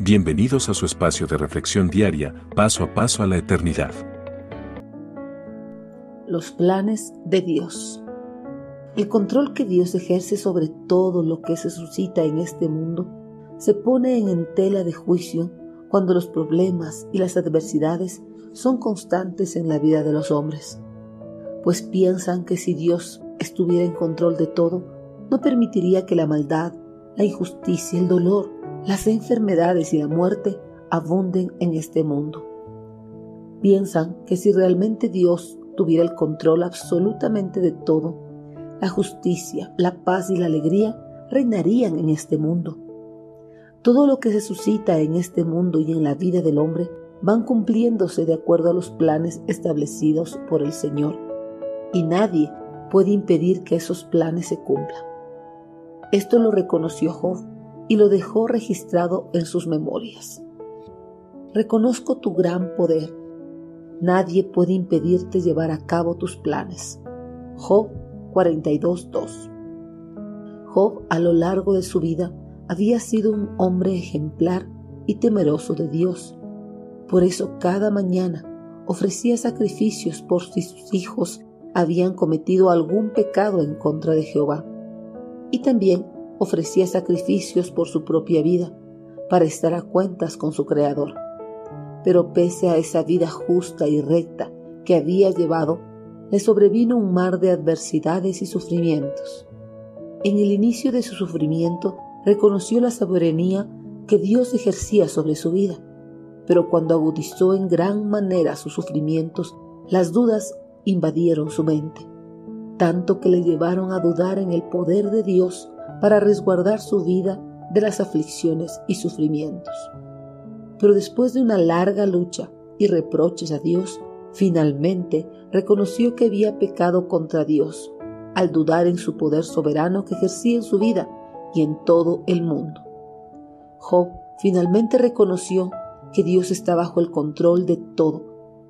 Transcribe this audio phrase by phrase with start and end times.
[0.00, 3.92] Bienvenidos a su espacio de reflexión diaria, paso a paso a la eternidad.
[6.26, 8.02] Los planes de Dios.
[8.96, 13.06] El control que Dios ejerce sobre todo lo que se suscita en este mundo
[13.58, 15.52] se pone en tela de juicio
[15.88, 18.20] cuando los problemas y las adversidades
[18.50, 20.80] son constantes en la vida de los hombres,
[21.62, 24.84] pues piensan que si Dios estuviera en control de todo,
[25.30, 26.72] no permitiría que la maldad,
[27.16, 28.53] la injusticia, el dolor,
[28.86, 30.58] las enfermedades y la muerte
[30.90, 32.44] abunden en este mundo.
[33.62, 38.18] Piensan que si realmente Dios tuviera el control absolutamente de todo,
[38.80, 42.76] la justicia, la paz y la alegría reinarían en este mundo.
[43.80, 46.90] Todo lo que se suscita en este mundo y en la vida del hombre
[47.22, 51.18] van cumpliéndose de acuerdo a los planes establecidos por el Señor,
[51.94, 52.52] y nadie
[52.90, 55.02] puede impedir que esos planes se cumplan.
[56.12, 57.53] Esto lo reconoció Job
[57.88, 60.42] y lo dejó registrado en sus memorias.
[61.52, 63.14] Reconozco tu gran poder.
[64.00, 67.00] Nadie puede impedirte llevar a cabo tus planes.
[67.56, 67.88] Job
[68.32, 69.50] 42.2
[70.66, 72.32] Job a lo largo de su vida
[72.68, 74.68] había sido un hombre ejemplar
[75.06, 76.36] y temeroso de Dios.
[77.08, 78.44] Por eso cada mañana
[78.86, 81.42] ofrecía sacrificios por si sus hijos
[81.74, 84.64] habían cometido algún pecado en contra de Jehová.
[85.50, 86.06] Y también
[86.38, 88.76] ofrecía sacrificios por su propia vida,
[89.28, 91.14] para estar a cuentas con su Creador.
[92.04, 94.52] Pero pese a esa vida justa y recta
[94.84, 95.80] que había llevado,
[96.30, 99.46] le sobrevino un mar de adversidades y sufrimientos.
[100.24, 103.68] En el inicio de su sufrimiento reconoció la soberanía
[104.06, 105.78] que Dios ejercía sobre su vida,
[106.46, 109.56] pero cuando agudizó en gran manera sus sufrimientos,
[109.88, 112.06] las dudas invadieron su mente,
[112.78, 115.70] tanto que le llevaron a dudar en el poder de Dios
[116.04, 119.74] para resguardar su vida de las aflicciones y sufrimientos.
[120.78, 124.02] Pero después de una larga lucha y reproches a Dios,
[124.34, 127.90] finalmente reconoció que había pecado contra Dios
[128.34, 131.08] al dudar en su poder soberano que ejercía en su vida
[131.54, 132.82] y en todo el mundo.
[133.78, 134.08] Job
[134.40, 135.70] finalmente reconoció
[136.12, 138.20] que Dios está bajo el control de todo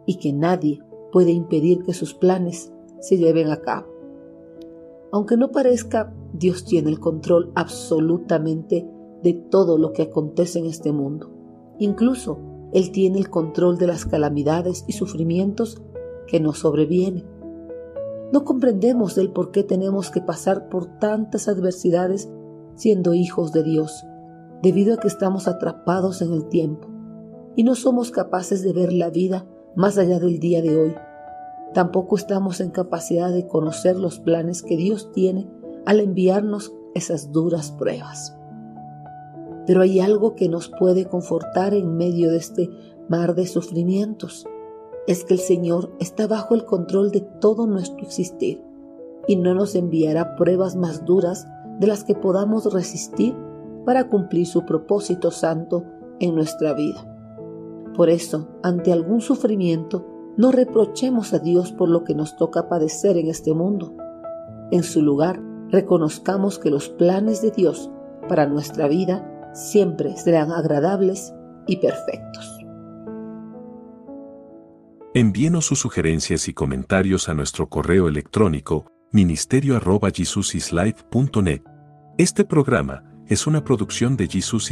[0.06, 3.88] y que nadie puede impedir que sus planes se lleven a cabo.
[5.10, 8.86] Aunque no parezca, Dios tiene el control absolutamente
[9.22, 11.30] de todo lo que acontece en este mundo.
[11.78, 12.38] Incluso
[12.72, 15.82] Él tiene el control de las calamidades y sufrimientos
[16.26, 17.24] que nos sobrevienen.
[18.32, 22.28] No comprendemos el por qué tenemos que pasar por tantas adversidades
[22.74, 24.04] siendo hijos de Dios,
[24.62, 26.88] debido a que estamos atrapados en el tiempo
[27.56, 29.46] y no somos capaces de ver la vida
[29.76, 30.94] más allá del día de hoy
[31.74, 35.50] Tampoco estamos en capacidad de conocer los planes que Dios tiene
[35.86, 38.36] al enviarnos esas duras pruebas.
[39.66, 42.70] Pero hay algo que nos puede confortar en medio de este
[43.08, 44.46] mar de sufrimientos.
[45.06, 48.62] Es que el Señor está bajo el control de todo nuestro existir
[49.26, 51.46] y no nos enviará pruebas más duras
[51.80, 53.34] de las que podamos resistir
[53.84, 55.84] para cumplir su propósito santo
[56.20, 57.10] en nuestra vida.
[57.94, 60.06] Por eso, ante algún sufrimiento,
[60.36, 63.94] no reprochemos a Dios por lo que nos toca padecer en este mundo.
[64.70, 65.40] En su lugar,
[65.70, 67.90] reconozcamos que los planes de Dios
[68.28, 71.34] para nuestra vida siempre serán agradables
[71.66, 72.58] y perfectos.
[75.14, 81.62] Envíenos sus sugerencias y comentarios a nuestro correo electrónico ministerio.jesusislife.net.
[82.18, 84.62] Este programa es una producción de Jesus